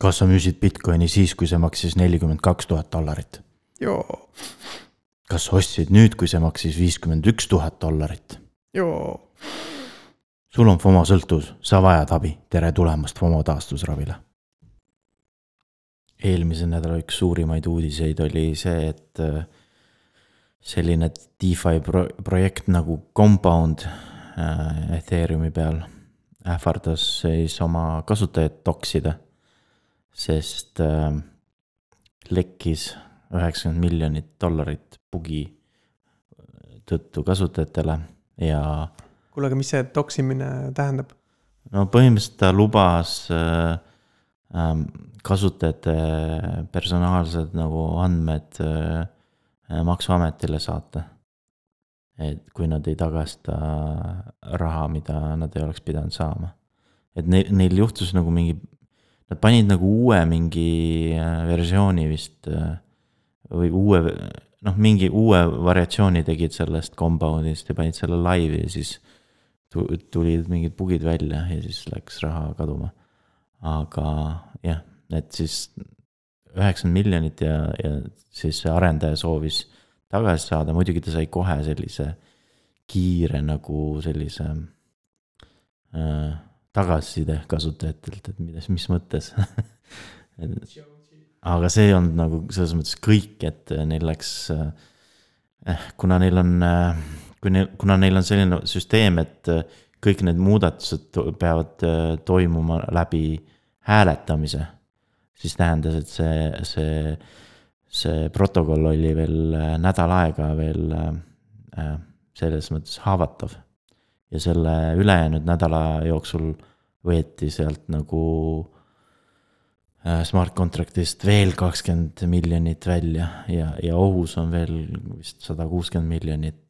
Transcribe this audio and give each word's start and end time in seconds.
kas 0.00 0.20
sa 0.20 0.26
müüsid 0.28 0.60
Bitcoini 0.60 1.08
siis, 1.08 1.34
kui 1.36 1.48
see 1.48 1.60
maksis 1.60 1.96
nelikümmend 2.00 2.40
kaks 2.44 2.70
tuhat 2.70 2.88
dollarit? 2.92 3.42
joo, 3.80 4.30
kas 5.30 5.48
sa 5.48 5.58
ostsid 5.60 5.92
nüüd, 5.94 6.16
kui 6.18 6.30
see 6.30 6.40
maksis 6.42 6.78
viiskümmend 6.80 7.28
üks 7.32 7.48
tuhat 7.50 7.80
dollarit? 7.82 8.38
joo. 8.74 9.20
sul 10.48 10.72
on 10.72 10.80
FOMO 10.80 11.04
sõltuvus, 11.08 11.52
sa 11.62 11.82
vajad 11.84 12.16
abi, 12.16 12.34
tere 12.50 12.72
tulemast 12.72 13.18
FOMO 13.20 13.42
taastusravile. 13.46 14.16
eelmise 16.24 16.68
nädala 16.68 17.00
üks 17.00 17.20
suurimaid 17.20 17.66
uudiseid 17.66 18.20
oli 18.24 18.50
see, 18.56 18.90
et 18.92 19.20
äh, 19.24 19.44
selline 20.60 21.12
DeFi 21.40 21.80
pro 21.84 22.06
projekt 22.24 22.68
nagu 22.68 23.02
Compound 23.16 23.84
äh, 23.84 24.96
Ethereumi 24.98 25.50
peal 25.50 25.80
ähvardas 26.48 27.02
siis 27.20 27.60
oma 27.60 28.02
kasutajat 28.06 28.62
toksida, 28.64 29.18
sest 30.12 30.80
äh, 30.84 31.12
lekkis 32.30 32.90
üheksakümmend 33.30 33.84
miljonit 33.84 34.30
dollarit 34.42 34.98
bugi 35.12 35.44
tõttu 36.90 37.22
kasutajatele 37.26 37.96
ja 38.42 38.62
kuule, 39.30 39.50
aga 39.50 39.58
mis 39.58 39.70
see 39.72 39.84
toksimine 39.94 40.48
tähendab? 40.76 41.14
no 41.74 41.86
põhimõtteliselt 41.92 42.38
ta 42.40 42.50
lubas 42.54 43.14
äh, 43.34 43.76
äh, 44.54 44.74
kasutajate 45.26 45.96
personaalsed 46.72 47.54
nagu 47.58 47.86
andmed 48.02 48.60
äh, 48.64 49.06
maksuametile 49.86 50.58
saata. 50.62 51.06
et 52.20 52.50
kui 52.52 52.66
nad 52.68 52.84
ei 52.84 52.96
tagasta 53.00 53.54
raha, 54.60 54.88
mida 54.92 55.36
nad 55.40 55.54
ei 55.56 55.62
oleks 55.64 55.80
pidanud 55.80 56.12
saama. 56.12 56.54
et 57.16 57.26
neil, 57.26 57.52
neil 57.54 57.78
juhtus 57.84 58.14
nagu 58.16 58.32
mingi, 58.34 58.58
nad 59.30 59.38
panid 59.40 59.68
nagu 59.70 59.86
uue 60.04 60.20
mingi 60.26 61.14
äh, 61.14 61.44
versiooni 61.48 62.06
vist 62.10 62.48
äh, 62.50 62.74
või 63.50 63.70
uue, 63.74 64.00
noh, 64.66 64.76
mingi 64.78 65.10
uue 65.10 65.40
variatsiooni 65.66 66.22
tegid 66.26 66.54
sellest 66.54 66.96
compound'ist 66.98 67.70
ja 67.70 67.76
panid 67.78 67.98
selle 67.98 68.18
laivi 68.20 68.64
ja 68.64 68.70
siis 68.70 68.98
tulid 69.70 70.48
mingid 70.50 70.74
bugid 70.78 71.04
välja 71.06 71.44
ja 71.46 71.60
siis 71.62 71.84
läks 71.92 72.18
raha 72.24 72.50
kaduma. 72.58 72.90
aga 73.60 74.06
jah, 74.64 74.80
et 75.14 75.30
siis 75.36 75.68
üheksakümmend 76.56 76.96
miljonit 76.96 77.42
ja, 77.44 77.68
ja 77.78 77.92
siis 78.34 78.62
see 78.62 78.72
arendaja 78.72 79.18
soovis 79.20 79.66
tagasi 80.10 80.50
saada, 80.50 80.74
muidugi 80.74 81.02
ta 81.04 81.14
sai 81.14 81.28
kohe 81.30 81.60
sellise 81.62 82.08
kiire 82.90 83.42
nagu 83.46 84.00
sellise 84.02 84.46
äh, 85.94 86.32
tagasiside 86.76 87.40
kasutajatelt, 87.50 88.30
et 88.30 88.42
mida, 88.42 88.62
mis 88.70 88.86
mõttes 88.92 89.32
aga 91.54 91.70
see 91.72 91.88
ei 91.88 91.96
olnud 91.96 92.16
nagu 92.18 92.42
selles 92.52 92.76
mõttes 92.78 92.98
kõik, 93.02 93.38
et 93.48 93.74
neil 93.90 94.06
läks 94.06 94.32
eh,, 94.54 95.86
kuna 96.00 96.20
neil 96.22 96.40
on, 96.40 96.56
kui 97.42 97.54
neil, 97.54 97.70
kuna 97.80 97.98
neil 98.00 98.20
on 98.20 98.26
selline 98.26 98.60
süsteem, 98.70 99.18
et 99.22 99.50
kõik 100.00 100.22
need 100.24 100.38
muudatused 100.40 101.18
peavad 101.40 101.82
toimuma 102.28 102.84
läbi 102.94 103.24
hääletamise 103.90 104.62
siis 105.40 105.56
tähendas, 105.56 105.96
et 105.96 106.10
see, 106.10 106.36
see, 106.68 107.14
see 108.00 108.28
protokoll 108.34 108.90
oli 108.92 109.14
veel 109.16 109.36
nädal 109.80 110.14
aega 110.18 110.50
veel 110.58 110.94
äh, 110.96 111.94
selles 112.36 112.70
mõttes 112.74 113.00
haavatav. 113.04 113.56
Ja 114.30 114.40
selle 114.40 114.74
ülejäänud 115.00 115.46
nädala 115.46 116.02
jooksul 116.06 116.52
võeti 117.06 117.50
sealt 117.52 117.88
nagu 117.92 118.22
äh, 120.06 120.22
smart 120.28 120.54
contract'ist 120.58 121.24
veel 121.26 121.54
kakskümmend 121.58 122.24
miljonit 122.30 122.86
välja 122.86 123.28
ja, 123.50 123.72
ja 123.82 123.98
ohus 123.98 124.36
on 124.40 124.52
veel 124.54 124.74
vist 125.16 125.42
sada 125.46 125.66
kuuskümmend 125.68 126.20
miljonit. 126.20 126.66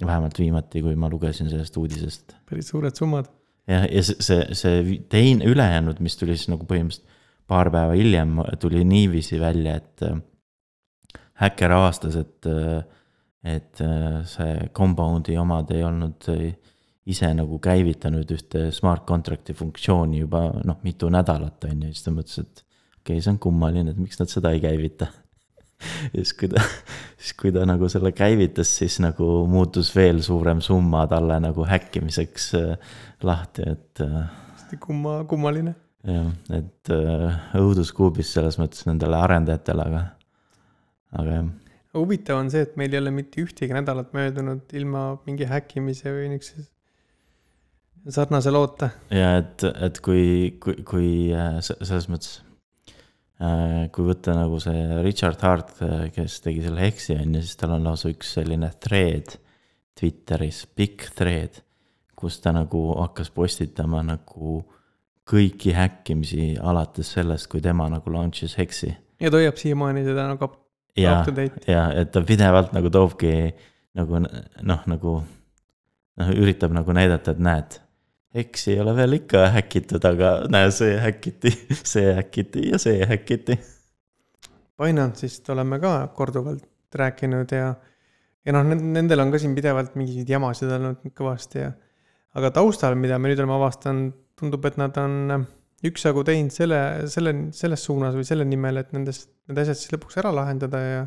vähemalt 0.00 0.38
viimati, 0.38 0.80
kui 0.80 0.96
ma 0.96 1.10
lugesin 1.10 1.50
sellest 1.50 1.76
uudisest. 1.76 2.36
päris 2.48 2.68
suured 2.68 2.96
summad. 2.96 3.26
jah, 3.68 3.86
ja 3.90 4.02
see, 4.02 4.16
see, 4.20 4.54
see 4.54 4.98
teine, 5.08 5.44
ülejäänud, 5.44 6.00
mis 6.00 6.16
tuli 6.16 6.36
siis 6.36 6.48
nagu 6.52 6.64
põhimõtteliselt 6.64 7.18
paar 7.50 7.70
päeva 7.74 7.96
hiljem 7.98 8.38
tuli 8.62 8.84
niiviisi 8.86 9.40
välja, 9.40 9.76
et 9.80 10.04
äh, 10.06 10.20
häkker 11.42 11.74
avastas, 11.74 12.18
et, 12.20 12.46
äh, 12.46 12.84
et 13.46 13.80
äh, 13.84 14.20
see 14.28 14.68
compound'i 14.76 15.38
omad 15.40 15.70
ei 15.72 15.84
olnud 15.86 16.28
ise 17.10 17.30
nagu 17.34 17.58
käivitanud 17.62 18.28
ühte 18.36 18.66
smart 18.76 19.06
contract'i 19.08 19.56
funktsiooni 19.56 20.20
juba 20.20 20.44
noh, 20.66 20.78
mitu 20.84 21.08
nädalat 21.12 21.64
on 21.70 21.86
ju, 21.86 21.94
siis 21.94 22.06
ta 22.06 22.14
mõtles, 22.14 22.44
et 22.44 22.62
okei 23.00 23.16
okay,, 23.16 23.24
see 23.24 23.32
on 23.32 23.40
kummaline, 23.42 23.94
et 23.94 24.00
miks 24.00 24.20
nad 24.20 24.30
seda 24.30 24.52
ei 24.54 24.62
käivita 24.62 25.08
ja 26.14 26.20
siis, 26.20 26.34
kui 26.36 26.50
ta, 26.52 26.64
siis 27.16 27.36
kui 27.40 27.54
ta 27.56 27.64
nagu 27.68 27.88
selle 27.92 28.12
käivitas, 28.16 28.72
siis 28.82 29.00
nagu 29.02 29.30
muutus 29.50 29.94
veel 29.96 30.20
suurem 30.26 30.60
summa 30.64 31.06
talle 31.10 31.40
nagu 31.40 31.64
häkkimiseks 31.66 32.50
lahti, 33.24 33.70
et. 33.72 34.04
kumma, 34.84 35.22
kummaline 35.28 35.74
jah, 36.06 36.30
et 36.56 36.92
äh, 36.94 37.40
õuduskuubis 37.60 38.32
selles 38.36 38.58
mõttes 38.60 38.86
nendele 38.88 39.18
arendajatele, 39.20 39.86
aga, 39.90 40.04
aga 41.20 41.40
jah. 41.40 41.50
Huvitav 41.96 42.38
on 42.40 42.50
see, 42.52 42.62
et 42.66 42.76
meil 42.80 42.94
ei 42.94 43.00
ole 43.02 43.12
mitte 43.14 43.42
ühtegi 43.42 43.74
nädalat 43.74 44.12
möödunud 44.16 44.74
ilma 44.78 45.06
mingi 45.26 45.48
häkkimise 45.50 46.12
või 46.14 46.28
niisuguse 46.34 46.68
sarnase 48.08 48.50
loota. 48.50 48.90
ja 49.10 49.34
et, 49.40 49.64
et 49.64 50.00
kui, 50.04 50.56
kui, 50.62 50.78
kui 50.86 51.10
äh, 51.36 51.58
selles 51.60 52.08
mõttes, 52.12 52.38
äh, 53.42 53.90
kui 53.92 54.06
võtta 54.06 54.36
nagu 54.38 54.60
see 54.62 55.02
Richard 55.04 55.42
Hart, 55.44 55.74
kes 56.14 56.40
tegi 56.44 56.64
selle 56.64 56.86
Hexi 56.86 57.18
on 57.18 57.36
ju, 57.36 57.44
siis 57.44 57.60
tal 57.60 57.76
on 57.76 57.88
lausa 57.90 58.12
üks 58.12 58.36
selline 58.38 58.72
thread 58.80 59.36
Twitteris, 60.00 60.64
pikk 60.72 61.10
thread, 61.18 61.60
kus 62.16 62.38
ta 62.40 62.54
nagu 62.56 62.86
hakkas 63.02 63.28
postitama 63.34 64.00
nagu 64.06 64.62
kõiki 65.30 65.74
häkkimisi 65.76 66.54
alates 66.56 67.12
sellest, 67.14 67.50
kui 67.50 67.60
tema 67.64 67.88
nagu 67.92 68.12
launch'is 68.14 68.56
Hexi. 68.56 68.94
ja 69.20 69.30
ta 69.30 69.42
hoiab 69.42 69.60
siiamaani 69.60 70.06
seda 70.06 70.30
nagu 70.30 70.48
ja, 70.98 71.20
ja 71.68 71.84
et 72.00 72.10
ta 72.14 72.22
pidevalt 72.26 72.72
nagu 72.76 72.90
toobki 72.92 73.34
nagu 73.98 74.22
noh, 74.22 74.82
nagu 74.90 75.14
noh, 76.20 76.32
üritab 76.36 76.74
nagu 76.74 76.94
näidata, 76.96 77.34
et 77.34 77.42
näed. 77.42 77.78
Hexi 78.36 78.76
ei 78.76 78.80
ole 78.82 78.94
veel 78.94 79.18
ikka 79.18 79.48
häkitud, 79.56 80.04
aga 80.06 80.32
näe, 80.52 80.70
see 80.74 80.94
häkiti, 81.02 81.50
see 81.92 82.14
häkiti 82.14 82.68
ja 82.70 82.78
see 82.78 83.02
häkiti. 83.10 83.58
Binance'ist 84.80 85.48
oleme 85.52 85.80
ka 85.82 85.94
korduvalt 86.16 86.66
rääkinud 86.96 87.52
ja, 87.54 87.74
ja 88.46 88.54
noh, 88.54 88.66
nendel 88.70 89.22
on 89.24 89.32
ka 89.34 89.40
siin 89.42 89.54
pidevalt 89.58 89.96
mingeid 89.98 90.30
jamasid 90.30 90.70
olnud 90.76 91.02
kõvasti 91.16 91.64
ja. 91.64 91.72
aga 92.38 92.52
taustal, 92.54 92.96
mida 92.98 93.18
me 93.18 93.30
nüüd 93.30 93.42
oleme 93.42 93.58
avastanud 93.58 94.14
tundub, 94.40 94.64
et 94.64 94.78
nad 94.80 94.96
on 95.02 95.44
üksjagu 95.86 96.24
teinud 96.26 96.52
selle, 96.52 96.80
selle, 97.08 97.32
selles 97.56 97.84
suunas 97.86 98.16
või 98.16 98.26
selle 98.28 98.44
nimel, 98.44 98.82
et 98.82 98.92
nendest, 98.92 99.30
need 99.48 99.62
asjad 99.62 99.78
siis 99.80 99.94
lõpuks 99.94 100.18
ära 100.20 100.32
lahendada 100.34 100.82
ja 100.84 101.00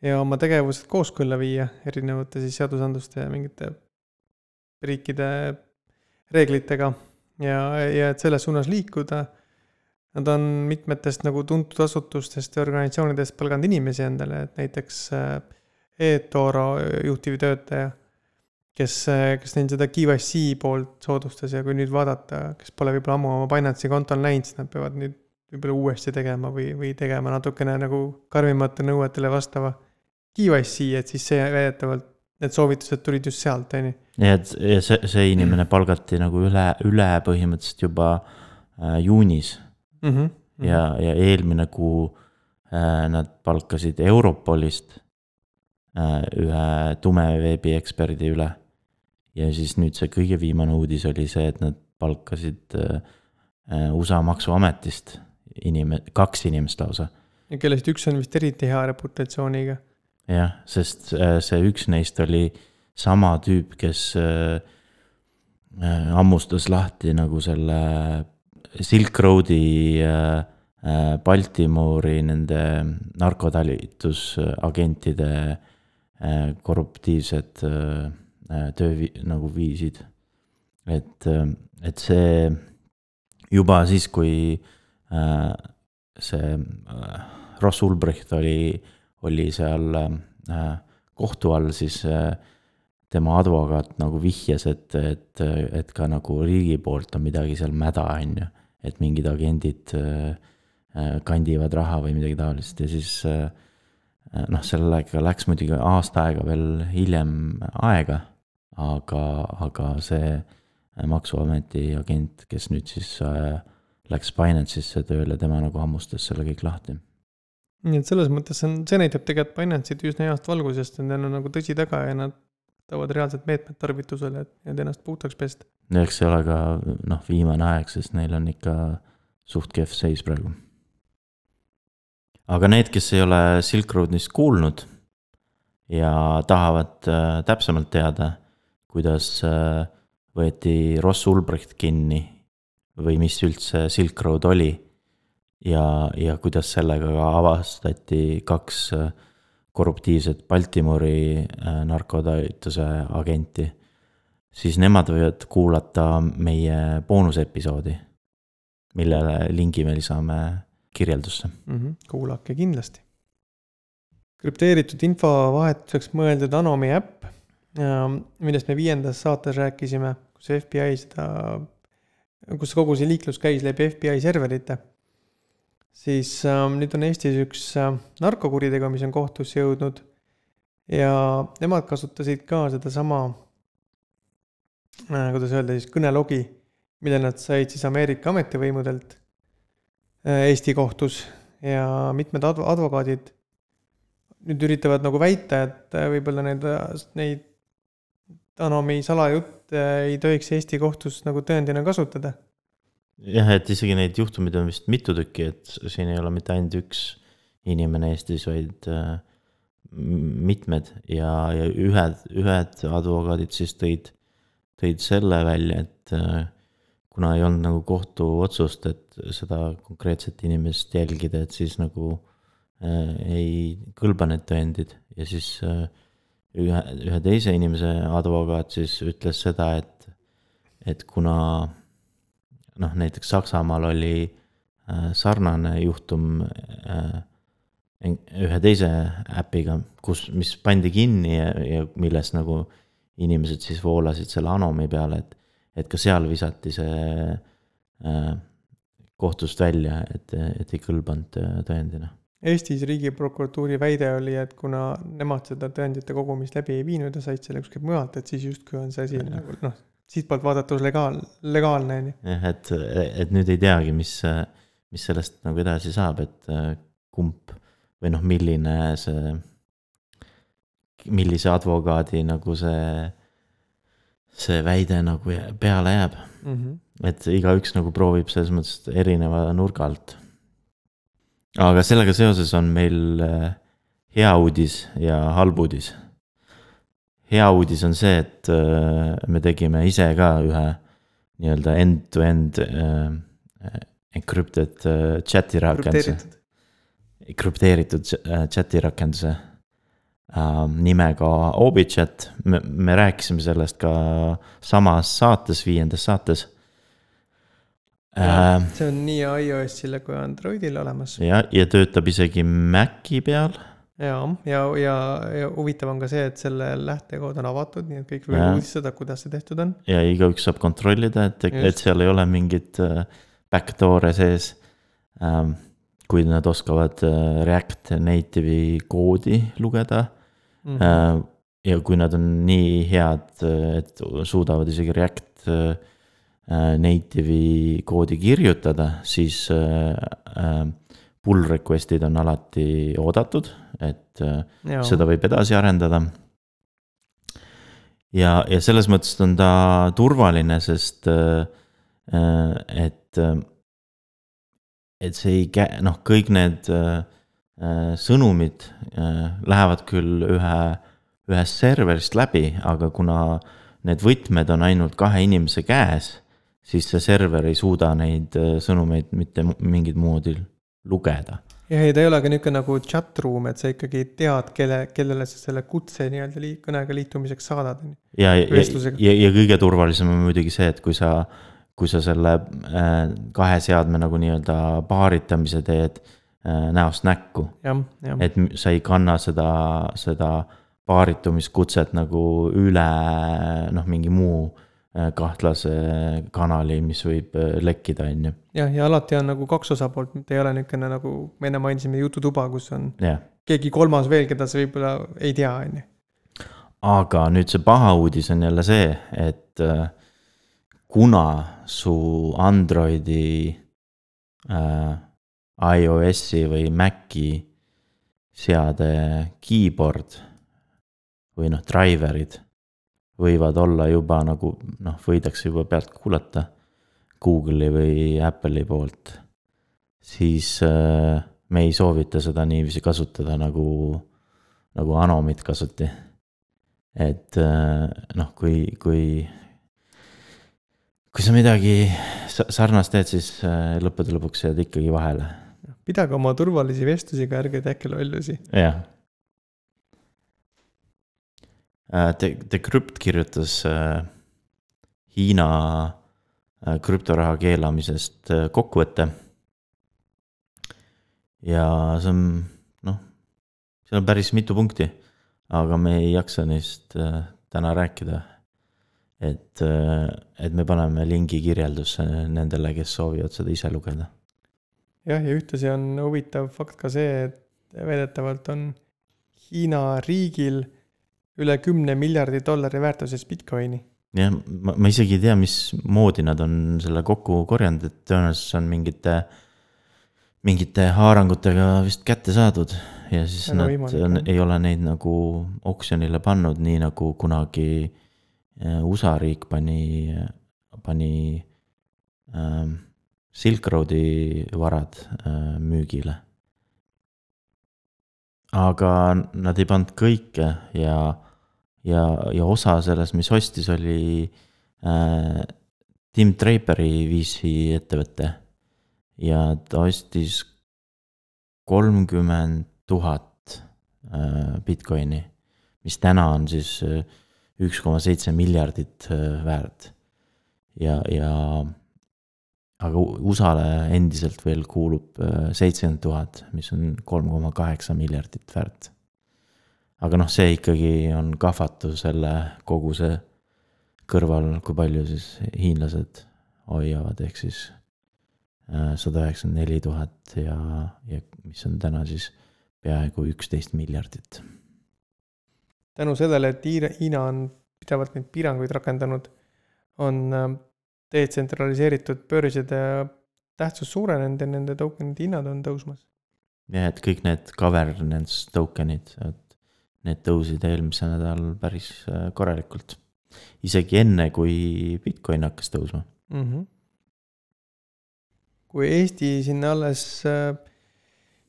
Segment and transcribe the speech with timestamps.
[0.00, 3.70] ja oma tegevused kooskõlla viia erinevate siis seadusandluste ja mingite
[4.84, 5.28] riikide
[6.32, 6.88] reeglitega
[7.44, 9.24] ja, ja et selles suunas liikuda.
[10.16, 15.28] Nad on mitmetest nagu tuntud asutustest ja organisatsioonidest palganud inimesi endale, et näiteks äh,
[16.00, 16.64] e-Toro
[17.06, 17.92] juhtivtöötaja
[18.76, 18.94] kes,
[19.42, 23.50] kes neil seda KYC poolt soodustas ja kui nüüd vaadata, kes pole võib-olla ammu oma
[23.50, 25.16] Binance'i kontol näinud, siis nad peavad nüüd
[25.50, 28.00] võib-olla uuesti tegema või, või tegema natukene nagu
[28.32, 29.72] karmimate nõuetele vastava
[30.36, 32.06] KYC, et siis see väidetavalt,
[32.40, 33.96] need soovitused tulid just sealt, on ju.
[34.22, 39.56] ja, et ja see, see inimene palgati nagu üle, üle põhimõtteliselt juba äh, juunis
[40.02, 40.14] mm.
[40.14, 40.30] -hmm.
[40.68, 42.06] ja, ja eelmine kuu
[42.72, 44.96] äh, nad palkasid Europolist
[45.98, 48.48] äh, ühe tumeveebi eksperdi üle
[49.38, 53.00] ja siis nüüd see kõige viimane uudis oli see, et nad palkasid äh,
[53.70, 55.18] äh, USA maksuametist
[55.64, 57.06] inime-, kaks inimest lausa.
[57.50, 59.74] ja kellest üks on vist eriti hea reputatsiooniga.
[60.30, 62.44] jah, sest äh, see üks neist oli
[63.00, 64.00] sama tüüp, kes
[65.80, 67.80] hammustas lahti nagu selle
[68.84, 70.02] Silk Roadi
[71.24, 72.62] Baltimori nende
[73.22, 75.30] narkotalitusagentide
[76.66, 77.64] korruptiivsed
[78.76, 80.00] töö nagu viisid.
[80.86, 81.46] et, äh,
[81.82, 82.50] et see
[83.50, 84.60] juba siis, kui
[85.10, 85.52] äh,
[86.18, 87.20] see äh,
[87.60, 88.80] Ross Ulbricht oli,
[89.22, 90.76] oli seal äh,
[91.14, 92.32] kohtu all, siis äh,
[93.10, 98.06] tema advokaat nagu vihjas, et, et, et ka nagu riigi poolt on midagi seal mäda,
[98.14, 98.46] on ju.
[98.80, 100.38] et mingid agendid äh,
[100.96, 103.50] äh, kandivad raha või midagi taolist ja siis äh,
[104.48, 107.34] noh, sellega läks muidugi aasta aega veel hiljem
[107.74, 108.22] aega.
[108.76, 109.24] Aga,
[109.66, 110.40] aga see
[111.10, 113.16] maksuameti agent, kes nüüd siis
[114.10, 116.98] läks Binance'isse tööle, tema nagu hammustas selle kõik lahti
[117.86, 121.24] nii et selles mõttes see on, see näitab tegelikult Binance'it üsna heast valgusest, et neil
[121.26, 122.34] on nagu tõsi taga ja nad
[122.90, 125.66] võtavad reaalsed meetmed tarvitusele, et, et ennast puhtaks pesta.
[126.02, 128.74] eks see ole ka noh, viimane aeg, sest neil on ikka
[129.48, 130.52] suht kehv seis praegu.
[132.50, 134.84] aga need, kes ei ole Silk Roadist kuulnud
[135.90, 136.12] ja
[136.46, 138.34] tahavad äh, täpsemalt teada,
[138.90, 139.86] kuidas äh,
[140.36, 142.20] võeti Ross Ulbricht kinni
[143.00, 144.70] või mis üldse Silk Road oli
[145.64, 145.84] ja,
[146.16, 149.10] ja kuidas sellega avastati kaks äh,
[149.72, 153.66] korruptiivset Baltimori äh, narkotalituse agenti,
[154.50, 157.94] siis nemad võivad kuulata meie boonusepisoodi,
[158.98, 160.40] millele lingi me lisame
[160.94, 161.78] kirjeldusse mm.
[161.78, 163.00] -hmm, kuulake kindlasti.
[164.40, 167.26] krüpteeritud infovahetuseks mõeldud Anomi äpp,
[167.78, 171.26] millest me viiendas saates rääkisime, kus FBI seda,
[172.58, 174.78] kus kogu see liiklus käis läbi FBI serverite
[175.96, 180.02] siis äh, nüüd on Eestis üks äh, narkokuritegu, mis on kohtusse jõudnud.
[180.90, 181.10] ja
[181.62, 183.20] nemad kasutasid ka sedasama
[185.10, 186.40] äh,, kuidas öelda siis, kõnelogi,
[187.04, 189.14] mille nad said siis Ameerika ametivõimudelt
[190.26, 191.22] äh, Eesti kohtus
[191.62, 193.30] ja mitmed adv-, advokaadid
[194.48, 196.66] nüüd üritavad nagu väita, et äh, võib-olla need,
[197.18, 197.46] neid
[198.60, 199.80] Anomi salajutte
[200.10, 202.34] ei tohiks Eesti kohtus nagu tõendina kasutada.
[203.20, 206.78] Jah, et isegi neid juhtumeid on vist mitu tükki, et siin ei ole mitte ainult
[206.78, 207.02] üks
[207.68, 209.18] inimene Eestis, vaid äh,
[209.90, 214.12] mitmed ja, ja ühed, ühed advokaadid siis tõid,
[214.80, 216.48] tõid selle välja, et äh,
[217.10, 223.50] kuna ei olnud nagu kohtuotsust, et seda konkreetset inimest jälgida, et siis nagu äh, ei
[223.98, 225.84] kõlba need tõendid ja siis äh,
[226.58, 230.08] ühe, ühe teise inimese advokaat siis ütles seda, et,
[230.86, 231.36] et kuna
[232.80, 237.20] noh, näiteks Saksamaal oli äh, sarnane juhtum äh,
[238.00, 238.88] ühe teise
[239.38, 242.62] äpiga, kus, mis pandi kinni ja, ja milles nagu
[243.20, 245.34] inimesed siis voolasid selle Anomi peale, et,
[245.76, 248.30] et ka seal visati see äh,
[249.20, 251.36] kohtust välja, et, et ei kõlbanud
[251.68, 252.08] tõendina.
[252.40, 257.44] Eestis riigiprokuratuuri väide oli, et kuna nemad seda tõendite kogumist läbi ei viinud ja said
[257.44, 259.74] selle kuskilt mujalt, et siis justkui on see asi nagu noh,
[260.08, 262.14] siitpoolt vaadates legaal, legaalne on ju.
[262.32, 262.72] jah, et,
[263.24, 264.14] et nüüd ei teagi, mis,
[264.90, 266.50] mis sellest nagu edasi saab, et
[267.12, 267.52] kumb
[268.00, 269.34] või noh, milline see,
[271.12, 273.10] millise advokaadi nagu see,
[274.32, 276.56] see väide nagu peale jääb mm.
[276.56, 276.78] -hmm.
[277.08, 280.16] et igaüks nagu proovib selles mõttes erineva nurga alt.
[281.58, 283.48] Aga sellega seoses on meil äh,
[284.14, 285.90] hea uudis ja halb uudis
[287.30, 290.66] hea uudis on see, et äh, me tegime ise ka ühe
[291.40, 293.78] nii-öelda end-to-end äh,
[294.18, 294.82] encrypted
[295.26, 296.16] chat'i rakenduse.
[297.38, 298.08] krüpteeritud
[298.50, 299.36] chat'i rakenduse
[300.76, 303.92] nimega Obichat, me, me rääkisime sellest ka
[304.62, 306.46] samas saates, viiendas saates.
[308.16, 311.18] See on nii iOS-ile kui Androidile olemas.
[311.22, 313.54] ja, ja töötab isegi Maci peal
[314.00, 314.16] ja,
[314.48, 314.96] ja, ja,
[315.36, 318.92] ja huvitav on ka see, et selle lähtekood on avatud, nii et kõik võivad uudistada,
[318.96, 319.74] kuidas see tehtud on.
[319.90, 323.04] ja igaüks saab kontrollida, et, et seal ei ole mingit äh,
[323.52, 324.54] backdoor'e sees
[325.22, 325.58] ähm,.
[326.10, 330.08] kui nad oskavad äh, React Native'i koodi lugeda
[330.64, 330.76] mm.
[330.76, 330.82] -hmm.
[330.82, 331.22] Äh,
[331.70, 333.44] ja kui nad on nii head,
[333.78, 335.46] et suudavad isegi React
[336.48, 339.44] Native'i koodi kirjutada, siis
[341.24, 344.84] pull request'id on alati oodatud, et äh, Joo.
[344.86, 346.02] seda võib edasi arendada.
[348.16, 349.50] ja, ja selles mõttes on ta
[349.96, 351.44] turvaline, sest äh,
[352.14, 353.20] äh, et,
[355.00, 356.70] et see ei kä-, noh, kõik need
[358.00, 358.62] sõnumid
[358.96, 360.52] lähevad küll ühe,
[361.28, 363.16] ühest serverist läbi, aga kuna
[363.84, 366.14] need võtmed on ainult kahe inimese käes,
[366.70, 370.34] siis see server ei suuda neid äh, sõnumeid mitte mingit moodi
[370.90, 371.40] lugeda.
[371.70, 374.80] jah, ei ta ei ole ka niisugune nagu chat room, et sa ikkagi tead, kelle,
[374.94, 377.82] kellele sa selle kutse nii-öelda lii-, kõnega liitumiseks saadad,
[378.18, 378.98] ja, ja, Vestlusega.
[379.02, 381.12] ja, ja kõige turvalisem on muidugi see, et kui sa,
[381.78, 383.02] kui sa selle äh,
[383.36, 384.56] kahe seadme nagu nii-öelda
[384.88, 387.48] paaritamise teed äh, näost näkku,
[388.18, 389.50] et sa ei kanna seda,
[389.98, 390.32] seda
[390.90, 392.24] paaritumiskutset nagu
[392.58, 392.90] üle
[393.70, 394.48] noh, mingi muu
[394.90, 395.70] kahtlase
[396.34, 400.34] kanali, mis võib äh, lekkida, on ju, jah, ja alati on nagu kaks osapoolt, mitte
[400.34, 403.20] ei ole niisugune nagu me enne mainisime jututuba, kus on jah.
[403.46, 405.84] keegi kolmas veel, keda sa võib-olla ei tea, on ju.
[406.90, 409.86] aga nüüd see paha uudis on jälle see, et äh,
[410.90, 411.24] kuna
[411.70, 411.94] su
[412.34, 413.54] Androidi
[414.50, 414.92] äh,,
[415.60, 417.30] iOS-i või Maci
[418.34, 418.92] seade
[419.38, 420.18] keyboard
[421.38, 422.40] või noh, driver'id
[423.20, 426.46] võivad olla juba nagu noh, võidakse juba pealt kuulata
[427.20, 429.12] Google'i või Apple'i poolt,
[430.00, 433.66] siis äh, me ei soovita seda niiviisi kasutada nagu,
[434.76, 435.90] nagu Anomit kasutati
[436.96, 437.86] et äh,
[438.18, 439.22] noh, kui, kui,
[441.14, 441.84] kui sa midagi
[442.30, 445.28] sa- sarnast teed, siis äh, lõppude lõpuks jääd ikkagi vahele,
[445.86, 448.38] pidage oma turvalisi vestlusi ka, ärge tehke lollusi.
[448.52, 448.82] jah.
[451.90, 454.04] The, Decrypt kirjutas äh,
[455.16, 455.46] Hiina
[456.62, 459.08] äh, krüptoraha keelamisest äh, kokkuvõtte.
[461.42, 461.64] ja
[461.98, 462.22] see on
[462.86, 462.98] noh,
[463.88, 464.86] seal on päris mitu punkti,
[465.56, 468.22] aga me ei jaksa neist äh, täna rääkida.
[469.20, 474.06] et, et me paneme lingi kirjeldusse nendele, kes soovivad seda ise lugeda.
[475.10, 477.42] jah, ja ühtlasi on huvitav fakt ka see, et
[477.74, 478.68] väidetavalt on
[479.50, 480.62] Hiina riigil
[481.38, 483.84] üle kümne miljardi dollari väärtuses Bitcoini.
[484.16, 488.58] jah, ma, ma isegi ei tea, mismoodi nad on selle kokku korjanud, et tõenäoliselt see
[488.58, 489.14] on mingite,
[490.46, 492.74] mingite haarangutega vist kätte saadud
[493.10, 494.18] ja siis Väga nad jah.
[494.26, 495.14] ei ole neid nagu
[495.64, 500.14] oksjonile pannud, nii nagu kunagi äh, USA riik pani,
[500.82, 501.12] pani
[502.34, 502.74] ähm,
[503.32, 506.14] Silk Roadi varad äh, müügile.
[508.56, 508.92] Aga
[509.34, 510.98] nad ei pannud kõike ja,
[511.86, 512.04] ja,
[512.34, 515.40] ja osa sellest, mis ostis, oli äh,
[516.10, 518.32] Tim Draperi VC ettevõte.
[519.20, 520.42] ja ta ostis
[521.68, 523.62] kolmkümmend tuhat
[524.10, 525.22] äh, Bitcoini,
[525.84, 527.04] mis täna on siis äh,
[527.60, 529.92] üks koma seitse miljardit äh, väärt.
[530.80, 531.30] ja, ja
[532.80, 538.90] aga USA-le endiselt veel kuulub äh, seitsekümmend tuhat, mis on kolm koma kaheksa miljardit väärt.
[540.00, 542.32] aga noh, see ikkagi on kahvatu selle
[542.64, 543.18] kogu see
[544.10, 546.24] kõrval, kui palju siis hiinlased
[546.70, 547.66] hoiavad, ehk siis
[548.72, 550.56] äh, sada üheksakümmend neli tuhat ja,
[551.10, 552.30] ja mis on täna siis
[552.80, 554.40] peaaegu üksteist miljardit.
[555.94, 556.64] tänu sellele, et
[557.00, 557.44] Hiina on
[557.80, 559.28] pidevalt neid piiranguid rakendanud,
[560.00, 560.48] on äh,
[561.12, 562.80] detsentraliseeritud börside
[563.60, 566.00] tähtsus suurenenud ja nende tokenite hinnad on tõusmas.
[566.70, 569.56] jah, et kõik need governance token'id, et
[570.08, 572.96] need tõusid eelmisel nädalal päris äh, korralikult.
[573.66, 576.02] isegi enne, kui Bitcoin hakkas tõusma.
[576.32, 576.42] mm.
[576.42, 576.66] -hmm.
[578.68, 580.56] kui Eesti sinna alles äh,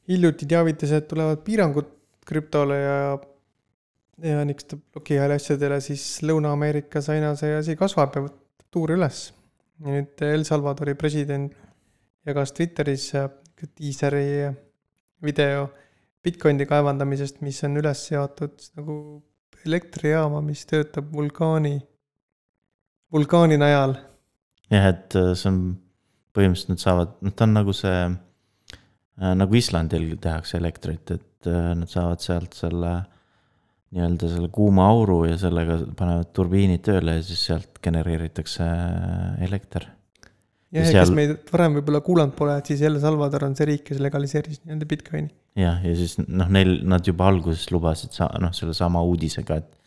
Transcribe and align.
hiljuti 0.08 0.46
teavitas, 0.46 0.92
et 0.92 1.08
tulevad 1.08 1.44
piirangud 1.46 1.98
krüptole 2.26 2.78
ja 2.78 3.20
ja 4.22 4.46
niisuguste 4.46 4.78
blokihääle 4.94 5.34
asjadele, 5.40 5.80
siis 5.82 6.04
Lõuna-Ameerikas 6.22 7.10
aina 7.10 7.34
see 7.40 7.56
asi 7.58 7.76
kasvab 7.76 8.16
ja 8.16 8.22
võtab 8.22 8.68
tuuri 8.72 8.94
üles. 9.00 9.32
Ja 9.82 9.98
nüüd 9.98 10.24
El 10.26 10.46
Salvadori 10.48 10.96
president 11.00 11.54
jagas 12.28 12.54
Twitteris 12.54 13.12
äh, 13.18 13.30
diiseri 13.78 14.50
video 15.26 15.70
Bitcoini 16.22 16.68
kaevandamisest, 16.70 17.42
mis 17.42 17.64
on 17.66 17.80
üles 17.82 18.04
seatud 18.12 18.62
nagu 18.78 18.96
elektrijaama, 19.66 20.42
mis 20.46 20.64
töötab 20.70 21.10
vulkaani, 21.14 21.80
vulkaani 23.14 23.58
najal. 23.62 23.96
Jah, 24.72 24.92
et 24.92 25.18
äh, 25.18 25.32
see 25.38 25.50
on 25.50 25.62
põhimõtteliselt 26.36 26.76
nad 26.76 26.84
saavad, 26.84 27.16
noh, 27.26 27.34
ta 27.36 27.48
on 27.48 27.58
nagu 27.58 27.74
see 27.76 27.98
äh, 28.06 29.34
nagu 29.38 29.58
Islandil 29.58 30.14
tehakse 30.22 30.60
elektrit, 30.62 31.16
et 31.18 31.50
äh, 31.50 31.74
nad 31.78 31.90
saavad 31.92 32.24
sealt 32.24 32.56
selle 32.58 32.94
nii-öelda 33.92 34.30
selle 34.32 34.48
kuuma 34.56 34.86
auru 34.88 35.24
ja 35.28 35.36
sellega 35.42 35.80
panevad 36.00 36.30
turbiinid 36.38 36.84
tööle 36.88 37.18
ja 37.18 37.24
siis 37.28 37.42
sealt 37.50 37.82
genereeritakse 37.84 38.64
äh, 38.64 39.44
elekter. 39.48 39.88
jah, 39.90 39.98
Ja 40.72 40.86
ja 40.86 40.88
kes 40.88 41.10
seal- 41.10 41.16
meid 41.18 41.34
varem 41.52 41.74
võib-olla 41.76 42.00
kuulanud 42.06 42.36
pole, 42.38 42.54
et 42.62 42.70
siis 42.72 42.82
El 42.88 42.96
Salvador 43.04 43.44
on 43.50 43.56
see 43.60 43.68
riik, 43.68 43.84
kes 43.90 44.00
legaliseeris 44.00 44.62
nii-öelda 44.64 44.88
Bitcoini. 44.88 45.32
jah, 45.60 45.82
ja 45.84 45.96
siis 46.00 46.16
noh, 46.24 46.48
neil, 46.48 46.78
nad 46.88 47.04
juba 47.08 47.28
alguses 47.28 47.68
lubasid 47.76 48.16
sa-, 48.16 48.32
noh, 48.40 48.54
sellesama 48.56 49.04
uudisega, 49.04 49.58
et 49.64 49.78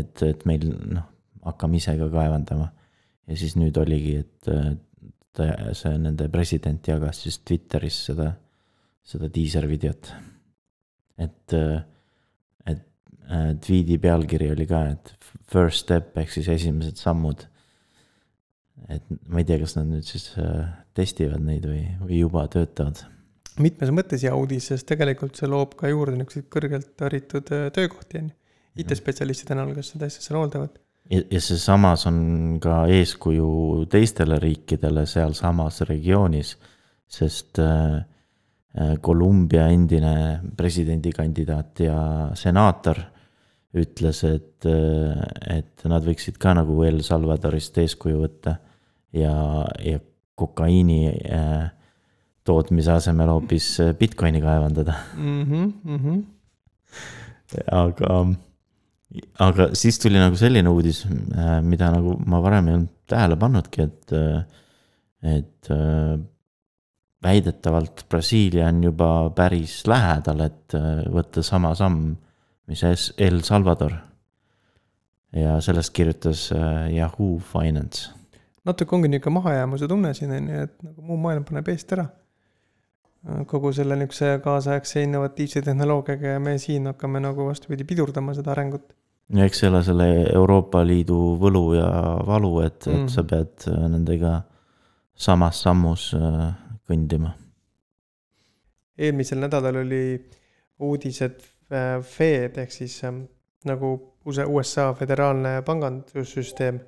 et, 0.00 0.22
et 0.22 0.44
meil 0.46 0.64
noh, 0.70 1.02
hakkame 1.44 1.76
ise 1.80 1.96
ka 1.98 2.06
kaevandama. 2.12 2.70
ja 3.28 3.36
siis 3.36 3.56
nüüd 3.58 3.76
oligi, 3.76 4.16
et 4.22 4.50
ta, 5.36 5.48
see 5.76 5.96
nende 5.98 6.28
president 6.32 6.86
jagas 6.88 7.20
siis 7.26 7.38
Twitteris 7.44 7.98
seda, 8.08 8.32
seda 9.04 9.28
diiser 9.34 9.66
videot. 9.68 10.12
et, 11.18 11.28
et 11.28 11.58
äh, 11.58 11.82
tweet'i 13.62 13.98
pealkiri 14.02 14.50
oli 14.50 14.66
ka, 14.66 14.82
et 14.94 15.14
first 15.50 15.84
step 15.84 16.18
ehk 16.18 16.32
siis 16.34 16.48
esimesed 16.50 16.98
sammud. 16.98 17.46
et 18.90 19.04
ma 19.28 19.38
ei 19.38 19.46
tea, 19.46 19.60
kas 19.60 19.76
nad 19.76 19.86
nüüd 19.86 20.06
siis 20.06 20.32
äh, 20.40 20.66
testivad 20.96 21.42
neid 21.44 21.66
või, 21.68 21.84
või 22.00 22.22
juba 22.24 22.46
töötavad 22.50 23.04
mitmes 23.60 23.90
mõttes 23.94 24.24
hea 24.24 24.34
uudis, 24.36 24.70
sest 24.70 24.88
tegelikult 24.88 25.38
see 25.38 25.48
loob 25.50 25.74
ka 25.78 25.90
juurde 25.90 26.16
niisuguseid 26.18 26.46
kõrgelt 26.52 27.04
haritud 27.04 27.50
äh, 27.54 27.66
töökohti, 27.74 28.22
on 28.22 28.30
ju. 28.30 28.36
IT-spetsialistide 28.80 29.56
näol, 29.58 29.74
kes 29.74 29.90
seda 29.92 30.06
asja 30.08 30.22
seal 30.22 30.38
hooldavad. 30.38 30.78
ja, 31.10 31.20
ja 31.20 31.40
see 31.42 31.58
samas 31.60 32.06
on 32.08 32.58
ka 32.62 32.84
eeskuju 32.94 33.86
teistele 33.90 34.38
riikidele 34.40 35.04
sealsamas 35.10 35.82
regioonis, 35.90 36.54
sest 37.10 37.60
äh, 37.62 38.00
Kolumbia 39.02 39.64
endine 39.74 40.12
presidendikandidaat 40.56 41.80
ja 41.82 41.96
senaator 42.38 43.00
ütles, 43.78 44.24
et, 44.26 44.66
et 44.66 45.84
nad 45.86 46.06
võiksid 46.06 46.40
ka 46.42 46.54
nagu 46.58 46.80
El 46.82 47.04
Salvadorist 47.06 47.78
eeskuju 47.78 48.24
võtta 48.24 48.56
ja, 49.14 49.34
ja 49.84 50.00
kokaiini 50.40 51.00
äh, 51.10 51.68
tootmise 52.46 52.96
asemel 52.96 53.30
hoopis 53.30 53.72
Bitcoini 53.98 54.40
kaevandada 54.42 54.96
mm. 55.16 55.42
-hmm, 55.44 55.72
mm 55.84 55.98
-hmm. 55.98 56.22
aga, 57.72 58.16
aga 59.46 59.68
siis 59.74 59.98
tuli 59.98 60.18
nagu 60.18 60.36
selline 60.36 60.68
uudis, 60.68 61.04
äh, 61.06 61.60
mida 61.62 61.90
nagu 61.94 62.16
ma 62.26 62.42
varem 62.42 62.68
ei 62.68 62.74
olnud 62.74 62.96
tähele 63.06 63.36
pannudki, 63.36 63.82
et, 63.82 64.12
et 65.22 65.70
äh, 65.70 66.18
väidetavalt 67.22 68.06
Brasiilia 68.08 68.68
on 68.68 68.84
juba 68.84 69.30
päris 69.36 69.82
lähedal, 69.86 70.40
et 70.40 70.74
võtta 71.12 71.42
sama 71.42 71.74
samm, 71.74 72.14
mis 72.70 73.12
El 73.18 73.42
Salvador. 73.42 73.98
ja 75.32 75.60
sellest 75.60 75.92
kirjutas 75.94 76.48
Yahoo 76.90 77.38
Finance 77.38 78.20
natuke 78.64 78.96
ongi 78.96 79.08
niisugune 79.08 79.34
mahajäämuse 79.34 79.88
tunne 79.88 80.14
siin 80.14 80.32
on 80.36 80.48
ju, 80.48 80.62
et 80.66 80.82
nagu 80.84 81.02
muu 81.02 81.16
maailm 81.16 81.44
paneb 81.48 81.68
eest 81.72 81.92
ära. 81.96 82.06
kogu 83.46 83.72
selle 83.76 83.96
niisuguse 84.00 84.38
kaasaegse 84.44 85.02
innovatiivse 85.04 85.62
tehnoloogiaga 85.62 86.36
ja 86.36 86.40
me 86.40 86.58
siin 86.58 86.86
hakkame 86.88 87.20
nagu 87.20 87.46
vastupidi 87.46 87.84
pidurdama 87.84 88.34
seda 88.34 88.52
arengut. 88.52 88.92
ja 89.36 89.44
eks 89.44 89.60
see 89.60 89.70
ole 89.70 89.82
selle 89.84 90.08
Euroopa 90.34 90.84
Liidu 90.86 91.20
võlu 91.40 91.64
ja 91.76 91.90
valu, 92.26 92.54
et 92.66 92.86
mm., 92.86 93.04
et 93.04 93.14
sa 93.16 93.24
pead 93.24 93.68
äh, 93.68 93.86
nendega 93.94 94.40
samas 95.14 95.62
sammus 95.62 96.10
äh, 96.14 96.50
kõndima. 96.88 97.32
eelmisel 98.98 99.40
nädalal 99.40 99.82
oli 99.84 100.04
uudis, 100.78 101.22
et 101.22 101.40
äh, 101.40 101.59
Fed 101.70 102.56
ehk 102.58 102.72
siis 102.74 102.96
nagu 103.64 103.90
USA 104.26 104.88
föderaalne 104.98 105.60
pangandussüsteem 105.62 106.80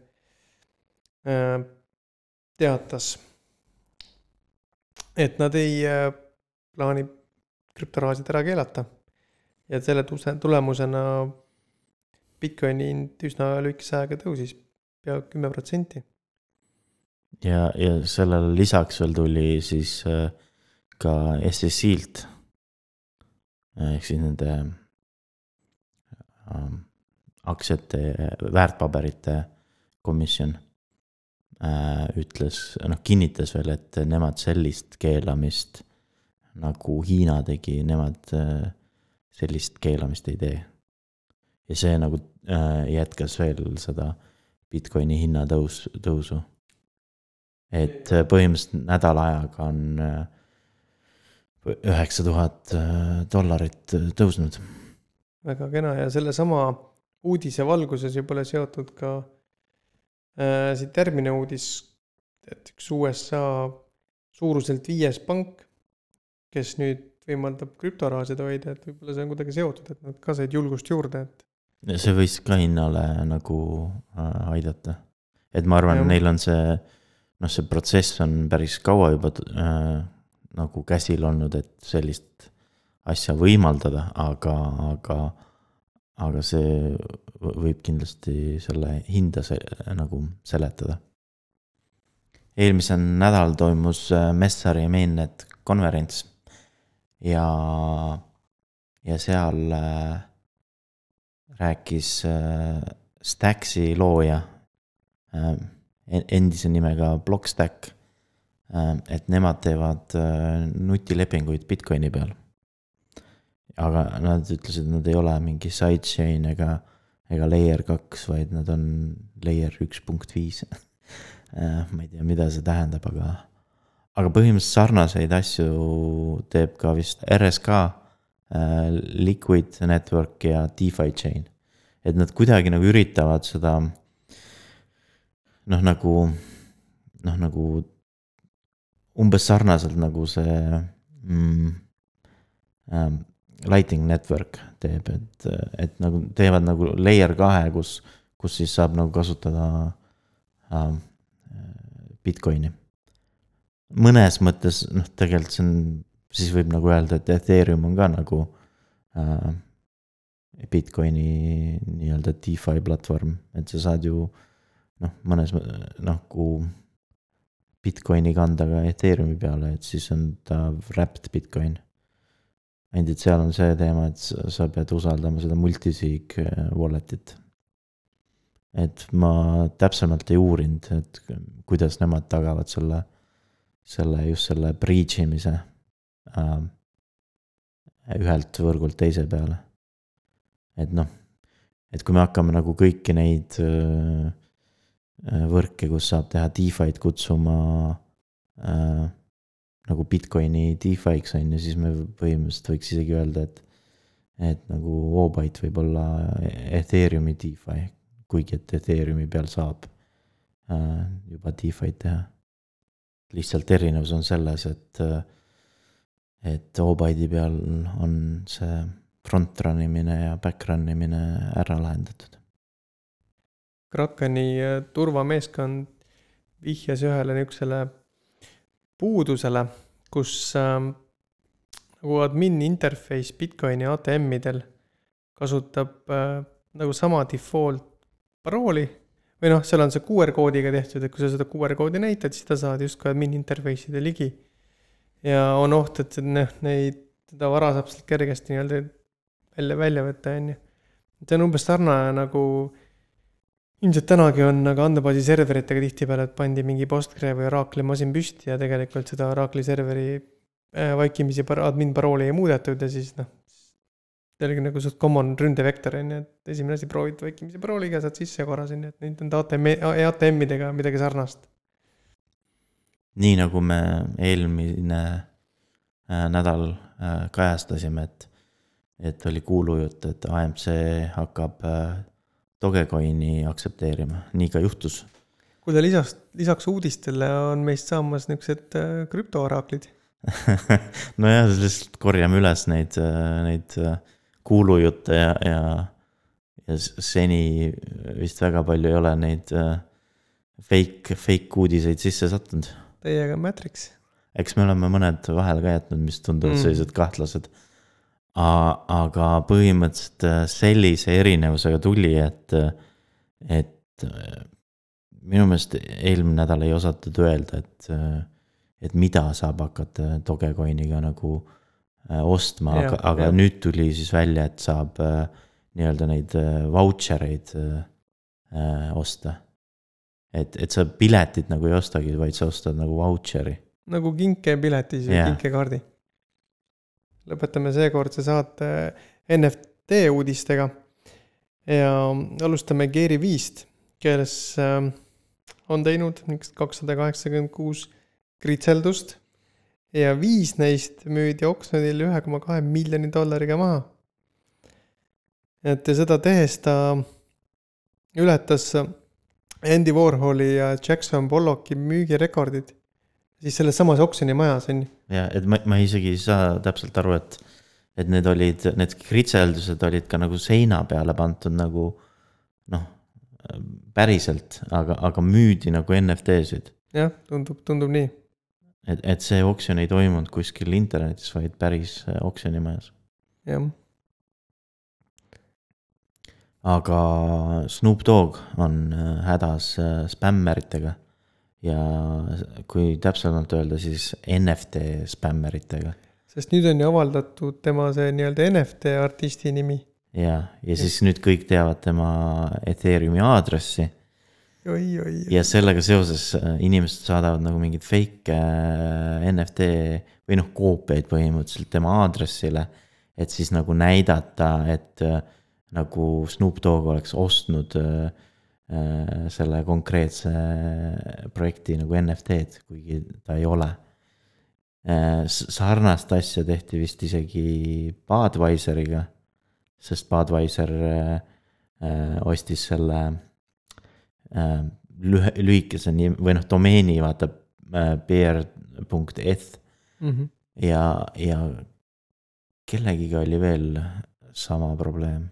Äh, 1.23 1.61
teatas, 2.59 3.15
et 5.15 5.37
nad 5.39 5.55
ei 5.55 5.77
äh, 5.87 6.09
plaani 6.75 7.05
krüptorahasid 7.79 8.31
ära 8.33 8.41
keelata. 8.43 8.85
ja 9.71 9.79
selle 9.81 10.03
tulemusena 10.43 11.03
Bitcoini 12.41 12.89
hind 12.91 13.23
üsna 13.23 13.53
lühikese 13.63 14.01
ajaga 14.01 14.19
tõusis 14.25 14.57
pea 15.05 15.21
kümme 15.31 15.51
protsenti. 15.55 16.03
ja, 17.45 17.71
ja 17.79 17.95
sellele 18.03 18.51
lisaks 18.59 18.99
veel 19.01 19.15
tuli 19.15 19.47
siis 19.63 20.01
äh, 20.11 20.27
ka 20.99 21.39
SSI-lt 21.53 22.27
ehk 23.81 24.05
siis 24.05 24.21
nende 24.21 24.57
aktsiate, 27.49 28.01
väärtpaberite 28.53 29.37
komisjon 30.03 30.57
Äh, 31.63 32.09
ütles, 32.19 32.75
noh, 32.91 32.99
kinnitas 33.07 33.53
veel, 33.55 33.69
et 33.77 34.01
nemad 34.11 34.41
sellist 34.43 34.97
keelamist 34.99 35.85
nagu 36.59 36.97
Hiina 37.07 37.37
tegi, 37.47 37.77
nemad 37.87 38.33
äh, 38.35 38.65
sellist 39.31 39.79
keelamist 39.83 40.27
ei 40.33 40.41
tee. 40.41 40.57
ja 41.71 41.77
see 41.79 41.93
nagu 42.03 42.19
äh, 42.51 42.91
jätkas 42.91 43.39
veel 43.39 43.79
seda 43.79 44.09
Bitcoini 44.75 45.21
hinnatõus, 45.21 45.85
tõusu. 46.03 46.41
et 47.71 48.11
põhimõtteliselt 48.11 48.83
nädala 48.91 49.29
ajaga 49.31 49.69
on 49.69 50.01
üheksa 51.67 52.25
tuhat 52.27 52.73
dollarit 53.33 53.95
tõusnud. 54.19 54.59
väga 55.47 55.69
kena 55.71 55.95
ja 56.01 56.09
sellesama 56.11 56.65
uudise 57.23 57.67
valguses 57.67 58.17
pole 58.27 58.45
seotud 58.49 58.91
ka 58.99 59.21
Äh, 60.41 60.73
siit 60.81 60.97
järgmine 60.97 61.33
uudis, 61.37 61.67
et 62.49 62.71
üks 62.73 62.87
USA 62.95 63.43
suuruselt 64.33 64.87
viies 64.89 65.19
pank, 65.27 65.61
kes 66.53 66.79
nüüd 66.81 67.03
võimaldab 67.29 67.75
krüptorahasid 67.81 68.41
hoida, 68.41 68.73
et 68.73 68.87
võib-olla 68.89 69.17
see 69.17 69.27
on 69.27 69.33
kuidagi 69.35 69.57
seotud, 69.59 69.91
et 69.93 70.07
nad 70.09 70.17
ka 70.25 70.35
said 70.39 70.57
julgust 70.57 70.89
juurde, 70.89 71.27
et. 71.27 71.45
see 72.01 72.17
võis 72.17 72.39
ka 72.45 72.57
hinnale 72.63 73.05
nagu 73.29 73.59
äh, 74.17 74.41
aidata. 74.57 74.97
et 75.53 75.69
ma 75.69 75.83
arvan, 75.83 76.01
neil 76.09 76.25
on 76.33 76.41
see, 76.41 76.79
noh, 77.45 77.53
see 77.53 77.69
protsess 77.69 78.25
on 78.25 78.47
päris 78.49 78.79
kaua 78.81 79.13
juba 79.13 79.35
äh, 79.37 80.01
nagu 80.57 80.83
käsil 80.85 81.25
olnud, 81.25 81.55
et 81.55 81.73
sellist 81.85 82.51
asja 83.09 83.35
võimaldada, 83.35 84.11
aga, 84.15 84.57
aga 84.93 85.19
aga 86.21 86.43
see 86.45 86.93
võib 87.41 87.81
kindlasti 87.85 88.59
selle 88.63 88.99
hinda 89.09 89.43
se 89.47 89.57
nagu 89.97 90.21
seletada. 90.47 90.99
eelmisel 92.57 93.01
nädalal 93.01 93.55
toimus 93.57 94.11
äh, 94.13 94.29
Messari 94.37 94.85
Mainnet 94.89 95.47
konverents 95.65 96.25
ja, 97.25 97.47
ja 99.05 99.19
seal 99.19 99.73
äh, 99.73 100.21
rääkis 101.59 102.11
äh, 102.29 102.83
Staxi 103.23 103.95
looja 103.97 104.41
endise 106.29 106.69
nimega 106.69 107.15
Blockstack 107.25 107.93
et 108.73 109.27
nemad 109.29 109.61
teevad 109.65 110.15
äh, 110.17 110.69
nutilepinguid 110.73 111.67
Bitcoini 111.69 112.09
peal 112.13 112.31
aga 113.81 114.05
nad 114.23 114.49
ütlesid, 114.51 114.87
et 114.87 114.93
nad 114.93 115.07
ei 115.09 115.17
ole 115.17 115.35
mingi 115.45 115.71
sidechain 115.73 116.45
ega, 116.53 116.75
ega 117.33 117.49
layer 117.49 117.83
kaks, 117.87 118.27
vaid 118.31 118.53
nad 118.55 118.69
on 118.73 118.85
layer 119.45 119.77
üks 119.85 120.03
punkt 120.07 120.35
viis. 120.37 120.65
Äh, 121.53 121.83
ma 121.93 122.01
ei 122.01 122.09
tea, 122.09 122.25
mida 122.25 122.47
see 122.49 122.63
tähendab, 122.65 123.05
aga, 123.11 123.27
aga 124.17 124.31
põhimõtteliselt 124.33 124.73
sarnaseid 124.73 125.35
asju 125.37 126.39
teeb 126.49 126.79
ka 126.81 126.95
vist 126.97 127.21
RSK, 127.29 127.69
äh, 128.57 128.89
Liquid 129.21 129.77
Network 129.85 130.47
ja 130.49 130.63
DeFi 130.73 131.13
chain. 131.13 131.45
et 132.09 132.17
nad 132.17 132.33
kuidagi 132.33 132.73
nagu 132.73 132.89
üritavad 132.89 133.45
seda 133.45 133.75
noh, 133.85 135.85
nagu, 135.85 136.15
noh 137.21 137.37
nagu 137.45 137.85
umbes 139.19 139.47
sarnaselt 139.49 139.97
nagu 140.01 140.25
see 140.31 140.57
mm, 141.23 141.73
ähm, 142.93 143.21
Lighting 143.69 144.07
Network 144.09 144.59
teeb, 144.83 145.07
et, 145.13 145.47
et 145.79 145.99
nagu 146.03 146.25
teevad 146.35 146.65
nagu 146.67 146.93
layer 146.99 147.35
kahe, 147.39 147.69
kus, 147.75 148.01
kus 148.41 148.57
siis 148.59 148.73
saab 148.75 148.97
nagu 148.99 149.13
kasutada 149.15 149.67
äh, 150.73 150.95
Bitcoini. 152.23 152.73
mõnes 153.93 154.39
mõttes 154.41 154.87
noh, 154.91 155.07
tegelikult 155.19 155.55
see 155.55 155.63
on, 155.65 155.73
siis 156.33 156.51
võib 156.55 156.73
nagu 156.73 156.91
öelda, 156.91 157.19
et 157.19 157.31
Ethereum 157.35 157.85
on 157.87 157.97
ka 157.99 158.09
nagu 158.11 158.41
äh, 159.19 159.51
Bitcoini 160.71 161.79
nii-öelda 161.83 162.35
DeFi 162.35 162.83
platvorm, 162.85 163.37
et 163.59 163.69
sa 163.69 163.83
saad 163.89 164.07
ju 164.07 164.27
noh, 165.03 165.15
mõnes 165.29 165.55
nagu 166.03 166.49
Bitcoini 167.83 168.31
kanda 168.35 168.67
ka 168.69 168.83
Ethereumi 168.87 169.37
peale, 169.41 169.73
et 169.77 169.87
siis 169.87 170.05
on 170.15 170.29
ta 170.47 170.69
wrapped 170.93 171.33
Bitcoin 171.35 171.75
ainult, 172.93 173.15
et 173.15 173.23
seal 173.25 173.41
on 173.41 173.53
see 173.57 173.77
teema, 173.79 174.09
et 174.11 174.51
sa 174.53 174.69
pead 174.73 174.93
usaldama 174.95 175.43
seda 175.43 175.57
multisig 175.59 176.37
äh, 176.43 176.69
wallet'it. 176.77 177.37
et 178.73 179.03
ma 179.13 179.69
täpsemalt 179.81 180.31
ei 180.33 180.39
uurinud, 180.41 180.87
et 180.97 181.19
kuidas 181.69 181.99
nemad 182.01 182.25
tagavad 182.33 182.71
selle, 182.73 183.03
selle, 183.85 184.23
just 184.31 184.49
selle 184.49 184.73
breach 184.81 185.19
imise 185.21 185.53
äh, 186.37 186.55
ühelt 188.19 188.63
võrgult 188.65 188.97
teise 189.01 189.27
peale. 189.29 189.59
et 190.77 190.93
noh, 190.93 191.09
et 191.93 192.05
kui 192.05 192.15
me 192.15 192.23
hakkame 192.25 192.55
nagu 192.55 192.77
kõiki 192.79 193.17
neid 193.17 193.59
äh, 193.61 194.31
võrke, 195.23 195.89
kus 195.91 196.09
saab 196.11 196.31
teha 196.33 196.49
DeFi'd 196.55 196.99
kutsuma 197.03 197.57
äh, 198.59 199.05
nagu 199.91 200.07
Bitcoini 200.11 200.77
DeFi'ks 200.83 201.37
on 201.39 201.55
ju, 201.55 201.61
siis 201.63 201.79
me 201.79 201.93
põhimõtteliselt 202.19 202.73
võiks 202.73 202.93
isegi 202.95 203.17
öelda, 203.19 203.47
et. 203.47 203.63
et 204.43 204.63
nagu 204.71 204.97
Obyte 205.23 205.63
võib 205.67 205.83
olla 205.85 206.05
Ethereumi 206.79 207.37
DeFi, 207.39 207.85
kuigi 208.27 208.57
et 208.59 208.75
Ethereumi 208.81 209.29
peal 209.31 209.47
saab 209.51 209.87
äh, 209.87 211.05
juba 211.31 211.55
DeFi'd 211.55 212.01
teha. 212.07 212.21
lihtsalt 213.33 213.71
erinevus 213.71 214.11
on 214.13 214.27
selles, 214.27 214.67
et, 214.67 215.01
et 216.45 216.81
Obyte'i 216.83 217.29
peal 217.33 217.55
on 218.05 218.43
see 218.51 218.83
front 219.25 219.61
run 219.65 219.81
imine 219.81 220.19
ja 220.25 220.37
back 220.37 220.67
run 220.69 220.89
imine 220.89 221.23
ära 221.57 221.79
lahendatud. 221.81 222.42
Krakeni 223.93 224.47
äh, 224.63 224.79
turvameeskond 224.95 225.87
vihjas 226.63 227.03
ühele 227.05 227.37
niisugusele 227.37 227.83
puudusele, 228.99 229.67
kus 230.13 230.55
äh, 230.57 230.79
nagu 231.99 232.23
admin 232.25 232.61
interface 232.65 233.35
Bitcoini 233.39 233.89
ATM-idel 233.91 234.63
kasutab 235.39 236.11
äh, 236.11 236.41
nagu 236.79 236.97
sama 236.97 237.25
default 237.29 237.89
parooli 238.43 238.87
või 239.43 239.51
noh, 239.51 239.63
seal 239.67 239.83
on 239.83 239.91
see 239.91 240.05
QR 240.07 240.31
koodiga 240.35 240.71
tehtud, 240.75 241.03
et 241.03 241.13
kui 241.13 241.23
sa 241.25 241.31
seda 241.33 241.49
QR 241.51 241.75
koodi 241.79 242.01
näitad, 242.03 242.35
siis 242.35 242.47
ta 242.47 242.57
saad 242.59 242.83
justkui 242.85 243.11
admin 243.11 243.35
interface'ide 243.35 244.03
ligi. 244.03 244.31
ja 245.27 245.57
on 245.59 245.75
oht, 245.75 245.99
et 246.03 246.19
noh, 246.23 246.51
neid, 246.63 247.01
seda 247.31 247.51
vara 247.51 247.73
saab 247.75 247.91
sealt 247.91 248.07
kergesti 248.07 248.55
nii-öelda 248.55 248.83
välja, 249.59 249.79
välja 249.79 250.05
võtta, 250.07 250.37
on 250.39 250.53
ju. 250.53 250.61
see 251.27 251.39
on 251.39 251.47
umbes 251.49 251.67
sarnane 251.67 252.15
nagu 252.21 252.45
ilmselt 253.83 254.07
tänagi 254.07 254.45
on, 254.47 254.63
aga 254.71 254.87
andmebaasi 254.87 255.23
serveritega 255.27 255.83
tihtipeale, 255.83 256.29
et 256.29 256.35
pandi 256.39 256.63
mingi 256.67 256.87
Postgre 256.91 257.33
või 257.39 257.49
Oracle'i 257.49 257.87
masin 257.87 258.13
püsti 258.15 258.53
ja 258.53 258.59
tegelikult 258.61 259.11
seda 259.11 259.31
Oracle'i 259.33 259.67
serveri 259.67 260.09
äh, 260.15 260.93
vaikimisi 260.99 261.45
admin 261.57 261.95
parooli 261.95 262.29
ei 262.31 262.37
muudetud 262.37 262.83
ja 262.83 262.91
siis 262.91 263.13
noh, 263.19 263.27
see 264.39 264.47
oligi 264.47 264.63
nagu 264.69 264.83
suht 264.83 264.99
common 265.03 265.35
ründevektor 265.39 265.99
on 265.99 266.15
ju, 266.15 266.21
et 266.23 266.55
esimene 266.55 266.79
asi 266.79 266.87
proovid 266.91 267.25
vaikimise 267.27 267.59
parooliga, 267.63 268.01
saad 268.03 268.23
sisse 268.23 268.47
korra 268.47 268.69
sinna, 268.71 268.93
et 268.93 269.03
nüüd 269.03 269.25
nende 269.25 269.43
ATM, 269.43 269.69
ATM-idega 270.07 270.71
midagi 270.77 271.03
sarnast. 271.03 271.51
nii 273.23 273.35
nagu 273.43 273.61
me 273.61 273.81
eelmine 274.31 275.03
äh, 275.03 276.29
nädal 276.31 276.69
äh, 276.71 277.27
kajastasime, 277.35 278.07
et, 278.07 278.31
et 279.11 279.27
oli 279.27 279.43
kuulujutt, 279.43 280.07
et 280.07 280.31
AMC 280.31 280.71
hakkab 281.19 281.67
Dogecoini 282.63 283.43
aktsepteerima, 283.51 284.27
nii 284.39 284.51
ka 284.53 284.63
juhtus. 284.63 285.03
kuule, 285.63 285.83
lisaks, 285.83 286.15
lisaks 286.39 286.69
uudistele 286.71 287.29
on 287.53 287.65
meist 287.67 287.91
saamas 287.91 288.29
niisugused 288.31 288.79
äh, 288.79 288.93
krüptooraaklid 289.11 289.89
nojah, 291.23 291.49
lihtsalt 291.51 291.99
korjame 292.03 292.39
üles 292.39 292.67
neid, 292.71 292.99
äh, 293.03 293.39
neid 293.47 293.79
äh, 293.83 293.97
kuulujutte 294.47 295.17
ja, 295.19 295.33
ja, 295.47 295.63
ja 296.69 296.79
seni 296.79 297.73
vist 298.19 298.43
väga 298.43 298.63
palju 298.67 298.91
ei 298.91 298.99
ole 298.99 299.17
neid 299.19 299.51
fake, 300.63 301.17
fake 301.19 301.59
uudiseid 301.59 302.03
sisse 302.03 302.29
sattunud. 302.31 302.69
Teiega 303.03 303.37
Matrix. 303.39 303.91
eks 304.39 304.57
me 304.57 304.65
oleme 304.67 304.89
mõned 304.93 305.27
vahele 305.35 305.65
ka 305.65 305.77
jätnud, 305.77 306.03
mis 306.07 306.23
tunduvad 306.25 306.57
mm. 306.57 306.63
sellised 306.63 306.95
kahtlased. 306.97 307.51
Aga 308.35 309.29
põhimõtteliselt 309.49 310.25
äh, 310.29 310.43
sellise 310.49 311.17
erinevusega 311.21 311.79
tuli, 311.85 312.15
et, 312.17 312.55
et 313.49 314.07
äh, 314.07 314.39
minu 315.23 315.45
meelest 315.51 315.77
eelmine 315.77 316.39
nädal 316.41 316.65
ei 316.65 316.73
osatud 316.73 317.19
öelda, 317.23 317.61
et, 317.61 317.91
et 318.83 318.95
mida 318.99 319.29
saab 319.37 319.61
hakata 319.67 320.17
Dogecoiniga 320.27 321.03
nagu 321.05 321.35
äh, 321.37 321.59
Äh, 322.11 322.19
ostma, 322.27 322.75
aga, 322.81 322.97
aga 323.13 323.29
ja. 323.29 323.35
nüüd 323.35 323.61
tuli 323.63 323.87
siis 323.95 324.11
välja, 324.11 324.49
et 324.51 324.63
saab 324.63 324.99
äh, 325.05 325.21
nii-öelda 325.79 326.09
neid 326.11 326.35
äh, 326.35 326.65
vautšer 326.75 327.23
eid 327.29 327.53
äh, 327.55 328.89
osta. 328.99 329.37
et, 330.35 330.57
et 330.65 330.73
sa 330.73 330.83
piletit 330.85 331.53
nagu 331.53 331.69
ei 331.69 331.77
ostagi, 331.77 332.17
vaid 332.19 332.35
sa 332.35 332.49
ostad 332.51 332.75
nagu 332.77 332.97
vautšeri. 332.99 333.55
nagu 333.95 334.13
kinkepileti, 334.19 335.03
siis 335.05 335.15
kinkekaardi. 335.15 335.79
Lõpetame 337.31 337.73
seekordse 337.75 338.25
saate 338.27 338.69
NFT 339.31 340.07
uudistega. 340.11 340.69
ja 341.67 341.91
alustame 342.43 342.89
Geary 342.91 343.21
viist, 343.23 343.67
kes 344.03 344.59
äh, 344.59 344.91
on 345.69 345.85
teinud 345.87 346.23
kakssada 346.59 346.97
kaheksakümmend 346.99 347.53
kuus 347.55 347.87
kritseldust 348.43 349.17
ja 349.95 350.15
viis 350.19 350.57
neist 350.59 351.05
müüdi 351.07 351.47
oksjonil 351.47 352.09
ühe 352.09 352.21
koma 352.25 352.41
kahe 352.43 352.61
miljoni 352.65 353.13
dollariga 353.13 353.57
maha. 353.61 353.83
et 355.65 355.89
ja 355.89 355.95
seda 355.95 356.19
tehes 356.19 356.59
ta 356.65 356.75
ületas 358.19 358.73
Andy 359.63 359.93
Warholi 359.95 360.57
ja 360.57 360.73
Jackson 360.89 361.29
Pollocki 361.29 361.77
müügirekordid. 361.79 362.73
Siis 363.43 363.59
selles 363.59 363.79
samas 363.79 364.01
oksjonimajas 364.03 364.71
on 364.73 364.85
ju. 364.85 364.91
ja, 365.17 365.27
et 365.35 365.47
ma, 365.49 365.61
ma 365.67 365.81
isegi 365.83 366.15
ei 366.15 366.23
saa 366.23 366.57
täpselt 366.65 366.97
aru, 367.03 367.19
et, 367.19 367.39
et 367.99 368.11
need 368.13 368.27
olid, 368.31 368.71
need 368.79 368.97
kritseldused 369.03 369.83
olid 369.89 370.09
ka 370.11 370.21
nagu 370.23 370.41
seina 370.41 370.83
peale 370.89 371.15
pandud 371.19 371.55
nagu 371.59 371.91
noh, 372.73 372.89
päriselt, 373.95 374.63
aga, 374.71 374.97
aga 375.11 375.25
müüdi 375.27 375.75
nagu 375.75 375.99
NFT-sid. 375.99 376.73
jah, 376.97 377.13
tundub, 377.29 377.61
tundub 377.67 377.93
nii 377.93 378.11
et, 378.89 379.05
et 379.05 379.25
see 379.25 379.43
oksjon 379.47 379.81
ei 379.83 379.91
toimunud 379.91 380.31
kuskil 380.33 380.73
internetis, 380.77 381.31
vaid 381.35 381.55
päris 381.61 382.03
äh, 382.09 382.19
oksjonimajas. 382.27 382.91
jah. 383.49 383.69
aga 386.63 386.99
Snoop 387.67 388.05
Dogg 388.07 388.39
on 388.59 388.93
äh, 388.95 389.15
hädas 389.27 389.77
äh, 389.79 390.07
spämmeritega 390.11 390.95
ja 391.63 391.79
kui 392.71 392.97
täpsemalt 393.03 393.53
öelda, 393.55 393.79
siis 393.79 394.13
NFT 394.27 395.07
spämmeritega. 395.13 395.95
sest 396.33 396.53
nüüd 396.55 396.67
on 396.71 396.81
ju 396.81 396.91
avaldatud 396.91 397.61
tema 397.63 397.91
see 397.95 398.13
nii-öelda 398.17 398.51
NFT 398.51 398.95
artisti 399.03 399.53
nimi. 399.55 399.81
ja, 400.17 400.39
ja 400.63 400.79
siis 400.79 401.01
nüüd 401.07 401.23
kõik 401.25 401.47
teavad 401.51 401.83
tema 401.85 402.13
Ethereumi 402.67 403.23
aadressi 403.23 403.89
ja 404.63 405.43
sellega 405.43 405.83
seoses 405.83 406.29
äh, 406.39 406.55
inimesed 406.63 407.09
saadavad 407.09 407.43
nagu 407.43 407.59
mingeid 407.59 407.83
fake 407.83 408.35
äh, 408.35 409.25
NFT 409.33 409.67
või 410.31 410.39
noh, 410.39 410.53
koopiaid 410.55 411.09
põhimõtteliselt 411.11 411.71
tema 411.73 411.97
aadressile. 412.05 412.69
et 413.19 413.31
siis 413.31 413.51
nagu 413.53 413.75
näidata, 413.75 414.65
et 414.71 415.03
äh, 415.03 415.19
nagu 415.75 416.27
Snoop 416.31 416.63
Dogg 416.63 416.87
oleks 416.95 417.15
ostnud 417.15 417.75
selle 419.29 419.59
konkreetse 419.67 420.31
projekti 421.35 421.75
nagu 421.77 421.97
NFT-d, 421.99 422.63
kuigi 422.65 423.01
ta 423.27 423.35
ei 423.37 423.45
ole. 423.45 423.67
sarnast 425.29 426.13
asja 426.17 426.45
tehti 426.47 426.79
vist 426.81 427.03
isegi 427.03 427.93
Budweiseriga, 428.09 429.03
sest 429.79 430.09
Budweiser 430.09 430.73
ostis 432.25 432.65
selle 432.71 433.01
äh, 434.35 434.63
lühe, 435.03 435.33
lühikese 435.43 435.93
nimi 435.95 436.17
või 436.19 436.37
noh, 436.37 436.47
domeeni 436.49 436.99
vaata 437.03 437.29
äh, 437.29 437.95
beer.eth 438.09 439.59
mm. 440.01 440.11
-hmm. 440.11 440.29
ja, 440.69 440.85
ja 441.19 441.39
kellegiga 442.69 443.23
oli 443.23 443.41
veel 443.41 443.69
sama 444.33 444.73
probleem 444.77 445.29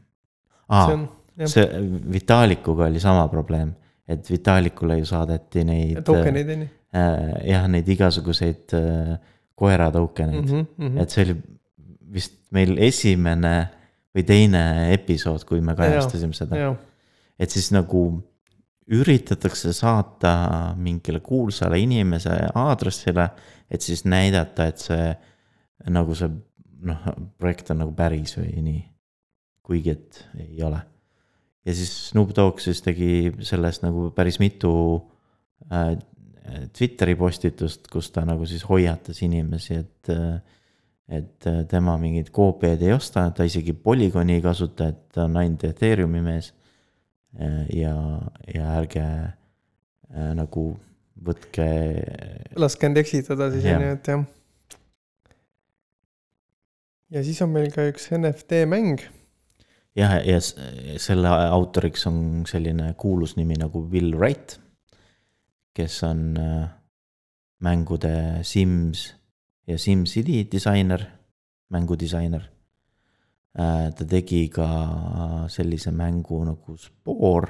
ah,. 0.68 0.86
see, 0.86 1.06
see 1.46 1.66
Vitalikuga 2.12 2.88
oli 2.90 3.00
sama 3.00 3.26
probleem, 3.28 3.72
et 4.08 4.30
Vitalikule 4.30 4.98
ju 4.98 5.08
saadeti 5.08 5.64
neid. 5.64 6.02
tokeneid 6.04 6.54
on 6.54 6.64
ju. 6.66 6.68
Äh, 6.90 7.26
jah, 7.52 7.68
neid 7.70 7.88
igasuguseid 7.88 8.74
äh, 8.74 9.14
koera 9.54 9.90
tokeneid 9.94 10.48
mm, 10.48 10.66
-hmm. 10.78 11.02
et 11.02 11.10
see 11.10 11.24
oli 11.24 11.36
vist 12.12 12.40
meil 12.50 12.74
esimene 12.82 13.54
või 14.16 14.24
teine 14.26 14.62
episood, 14.94 15.44
kui 15.46 15.60
me 15.62 15.76
kajastasime 15.78 16.34
seda. 16.34 16.74
et 17.38 17.50
siis 17.50 17.70
nagu 17.70 18.02
üritatakse 18.90 19.72
saata 19.72 20.74
mingile 20.76 21.20
kuulsale 21.22 21.78
inimese 21.78 22.34
aadressile, 22.54 23.28
et 23.70 23.82
siis 23.82 24.04
näidata, 24.04 24.66
et 24.66 24.82
see 24.82 25.12
nagu 25.94 26.14
see 26.18 26.30
noh, 26.90 27.04
projekt 27.38 27.70
on 27.70 27.84
nagu 27.84 27.94
päris 27.96 28.34
või 28.38 28.64
nii. 28.66 28.80
kuigi, 29.62 29.90
et 29.94 30.24
ei 30.34 30.62
ole. 30.66 30.80
Ja 31.66 31.74
siis 31.74 31.92
Snoop 32.10 32.34
Dogg 32.36 32.62
siis 32.62 32.82
tegi 32.84 33.32
sellest 33.46 33.84
nagu 33.84 34.10
päris 34.16 34.40
mitu 34.42 34.72
äh, 35.72 35.96
Twitteri 36.76 37.14
postitust, 37.14 37.84
kus 37.92 38.08
ta 38.10 38.24
nagu 38.26 38.46
siis 38.48 38.64
hoiatas 38.66 39.20
inimesi, 39.22 39.82
et 39.84 40.14
äh, 40.14 40.40
et 41.10 41.46
tema 41.66 41.96
mingeid 41.98 42.28
koopiaid 42.30 42.82
ei 42.86 42.92
osta, 42.94 43.24
ta 43.34 43.42
isegi 43.42 43.72
Polygoni 43.74 44.36
ei 44.36 44.42
kasuta, 44.44 44.92
et 44.92 45.08
ta 45.10 45.24
on 45.24 45.40
ainult 45.40 45.64
Ethereumi 45.66 46.20
mees 46.22 46.52
ja, 47.74 47.94
ja 48.54 48.74
ärge 48.78 49.02
äh, 49.04 50.30
nagu 50.38 50.64
võtke. 51.20 51.66
laske 52.58 52.88
end 52.88 53.00
eksitada 53.00 53.50
siis 53.52 53.66
on 53.70 53.84
ju, 53.84 53.94
et 53.94 54.10
jah. 54.12 54.24
ja 57.16 57.24
siis 57.26 57.40
on 57.44 57.52
meil 57.54 57.70
ka 57.74 57.86
üks 57.90 58.10
NFT 58.16 58.64
mäng. 58.70 59.02
Jah, 59.96 60.18
ja 60.26 60.40
selle 60.40 61.28
autoriks 61.28 62.06
on 62.06 62.44
selline 62.48 62.94
kuulus 62.98 63.36
nimi 63.36 63.58
nagu 63.58 63.86
Will 63.90 64.14
Wright, 64.16 64.58
kes 65.74 66.02
on 66.06 66.36
äh, 66.36 66.68
mängude 67.60 68.44
Sims 68.46 69.14
ja 69.66 69.78
SimCity 69.78 70.44
disainer, 70.52 71.04
mängudisainer 71.70 72.48
Äh, 73.50 73.90
ta 73.90 74.04
tegi 74.06 74.46
ka 74.48 74.66
sellise 75.50 75.90
mängu 75.90 76.44
nagu 76.44 76.76
Spore. 76.78 77.48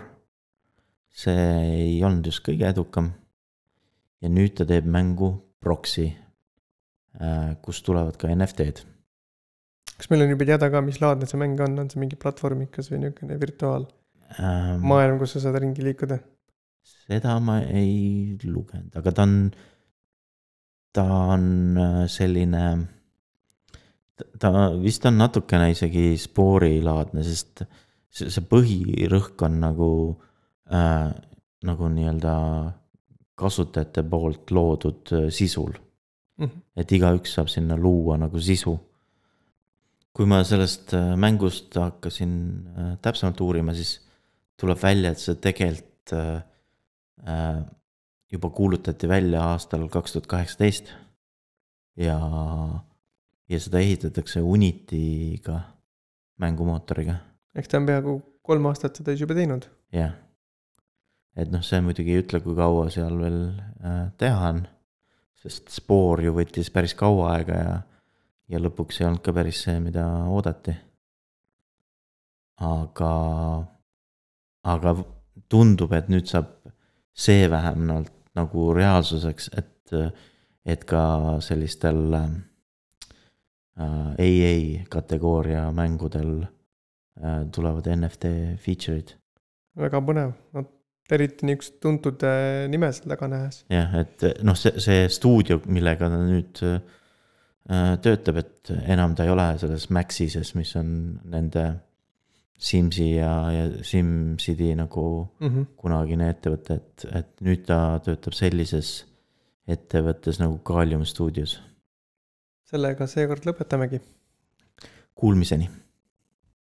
see 1.13 1.35
ei 1.37 2.05
olnud 2.05 2.25
just 2.25 2.41
kõige 2.47 2.69
edukam. 2.71 3.13
ja 4.23 4.29
nüüd 4.29 4.55
ta 4.57 4.65
teeb 4.65 4.87
mängu 4.87 5.33
Proxy, 5.61 6.07
kust 7.61 7.85
tulevad 7.85 8.17
ka 8.17 8.29
NFT-d 8.33 8.81
kas 10.01 10.09
meil 10.09 10.25
on 10.25 10.33
juba 10.33 10.49
teada 10.49 10.71
ka, 10.73 10.81
mis 10.85 11.01
laadne 11.03 11.29
see 11.29 11.41
mäng 11.41 11.61
on, 11.61 11.77
on 11.83 11.91
see 11.93 12.01
mingi 12.01 12.17
platvormikas 12.21 12.89
või 12.89 13.03
niisugune 13.03 13.37
virtuaalmaailm 13.41 15.17
ähm,, 15.17 15.21
kus 15.21 15.37
sa 15.37 15.45
saad 15.45 15.61
ringi 15.61 15.85
liikuda? 15.85 16.17
seda 17.11 17.35
ma 17.45 17.59
ei 17.67 18.39
lugenud, 18.47 18.95
aga 18.97 19.13
ta 19.13 19.27
on, 19.27 19.37
ta 20.97 21.05
on 21.35 21.45
äh, 21.77 22.01
selline, 22.09 22.65
ta 24.41 24.53
vist 24.81 25.05
on 25.11 25.21
natukene 25.21 25.71
isegi 25.75 26.15
spoorilaadne, 26.21 27.25
sest 27.27 27.65
see, 28.09 28.31
see 28.33 28.47
põhirõhk 28.55 29.45
on 29.47 29.61
nagu 29.67 29.93
äh,, 30.73 31.11
nagu 31.69 31.93
nii-öelda 31.93 32.35
kasutajate 33.41 34.05
poolt 34.09 34.53
loodud 34.57 35.13
äh, 35.19 35.29
sisul 35.29 35.75
mm. 35.75 36.47
-hmm. 36.47 36.63
et 36.77 36.93
igaüks 36.97 37.37
saab 37.37 37.53
sinna 37.53 37.77
luua 37.77 38.17
nagu 38.17 38.41
sisu 38.41 38.79
kui 40.17 40.29
ma 40.29 40.41
sellest 40.47 40.95
äh, 40.99 41.13
mängust 41.21 41.77
hakkasin 41.79 42.33
äh, 42.75 42.95
täpsemalt 43.03 43.41
uurima, 43.45 43.75
siis 43.77 43.99
tuleb 44.61 44.81
välja, 44.83 45.13
et 45.15 45.23
see 45.23 45.39
tegelikult 45.41 46.15
äh, 46.17 47.61
juba 48.31 48.51
kuulutati 48.55 49.09
välja 49.09 49.43
aastal 49.53 49.87
kaks 49.93 50.17
tuhat 50.17 50.31
kaheksateist. 50.31 50.93
ja, 52.01 52.17
ja 53.49 53.61
seda 53.61 53.83
ehitatakse 53.83 54.41
Unity'ga, 54.41 55.61
mängumootoriga. 56.41 57.19
eks 57.55 57.69
ta 57.69 57.79
on 57.79 57.87
peaaegu 57.87 58.17
kolm 58.43 58.67
aastat 58.71 58.97
seda 58.97 59.15
juba 59.19 59.37
teinud. 59.37 59.69
jah, 59.93 60.15
et 61.37 61.53
noh, 61.53 61.63
see 61.63 61.83
muidugi 61.85 62.17
ei 62.17 62.25
ütle, 62.25 62.41
kui 62.41 62.57
kaua 62.57 62.89
seal 62.91 63.19
veel 63.21 63.41
teha 64.19 64.49
on, 64.55 64.65
sest 65.43 65.71
Spoor 65.75 66.25
ju 66.25 66.35
võttis 66.37 66.73
päris 66.73 66.97
kaua 66.99 67.35
aega 67.37 67.61
ja 67.61 67.77
ja 68.51 68.61
lõpuks 68.61 69.01
ei 69.01 69.09
olnud 69.09 69.23
ka 69.25 69.35
päris 69.35 69.65
see, 69.65 69.79
mida 69.83 70.05
oodati. 70.31 70.75
aga, 72.61 73.13
aga 74.69 74.95
tundub, 75.49 75.93
et 75.97 76.11
nüüd 76.13 76.29
saab 76.29 76.51
see 77.17 77.47
vähemalt 77.51 78.13
nagu 78.37 78.67
reaalsuseks, 78.77 79.49
et, 79.57 79.95
et 80.69 80.85
ka 80.89 81.03
sellistel 81.45 82.03
äh, 82.19 82.29
AA 83.81 84.85
kategooria 84.93 85.65
mängudel 85.73 86.43
äh, 86.45 87.41
tulevad 87.53 87.89
NFT 87.95 88.35
feature'id. 88.61 89.17
väga 89.81 90.05
põnev, 90.05 90.37
no 90.53 90.67
eriti 91.11 91.49
niisugust 91.49 91.81
tuntud 91.83 92.23
äh, 92.29 92.69
nime 92.71 92.93
seal 92.93 93.15
taga 93.15 93.31
nähes. 93.33 93.65
jah, 93.73 93.97
et 94.05 94.29
noh, 94.45 94.59
see, 94.59 94.77
see 94.85 95.09
stuudio, 95.09 95.63
millega 95.67 96.13
ta 96.13 96.21
nüüd 96.21 96.61
Äh, 96.61 96.99
töötab, 97.69 98.41
et 98.41 98.71
enam 98.91 99.15
ta 99.15 99.25
ei 99.27 99.31
ole 99.31 99.47
selles 99.61 99.91
Maxises, 99.95 100.55
mis 100.59 100.73
on 100.81 100.91
nende 101.31 101.67
Simsi 102.61 103.15
ja, 103.15 103.33
ja 103.53 103.69
SimCity 103.83 104.75
nagu 104.77 105.05
mm 105.41 105.49
-hmm. 105.49 105.67
kunagine 105.77 106.29
ettevõte, 106.29 106.75
et, 106.77 107.05
et 107.17 107.41
nüüd 107.41 107.63
ta 107.65 108.01
töötab 108.05 108.37
sellises 108.37 109.07
ettevõttes 109.69 110.41
nagu 110.41 110.59
Kalium 110.59 111.05
Studios. 111.05 111.61
sellega 112.65 113.07
seekord 113.07 113.47
lõpetamegi. 113.49 114.01
Kuulmiseni 115.15 115.71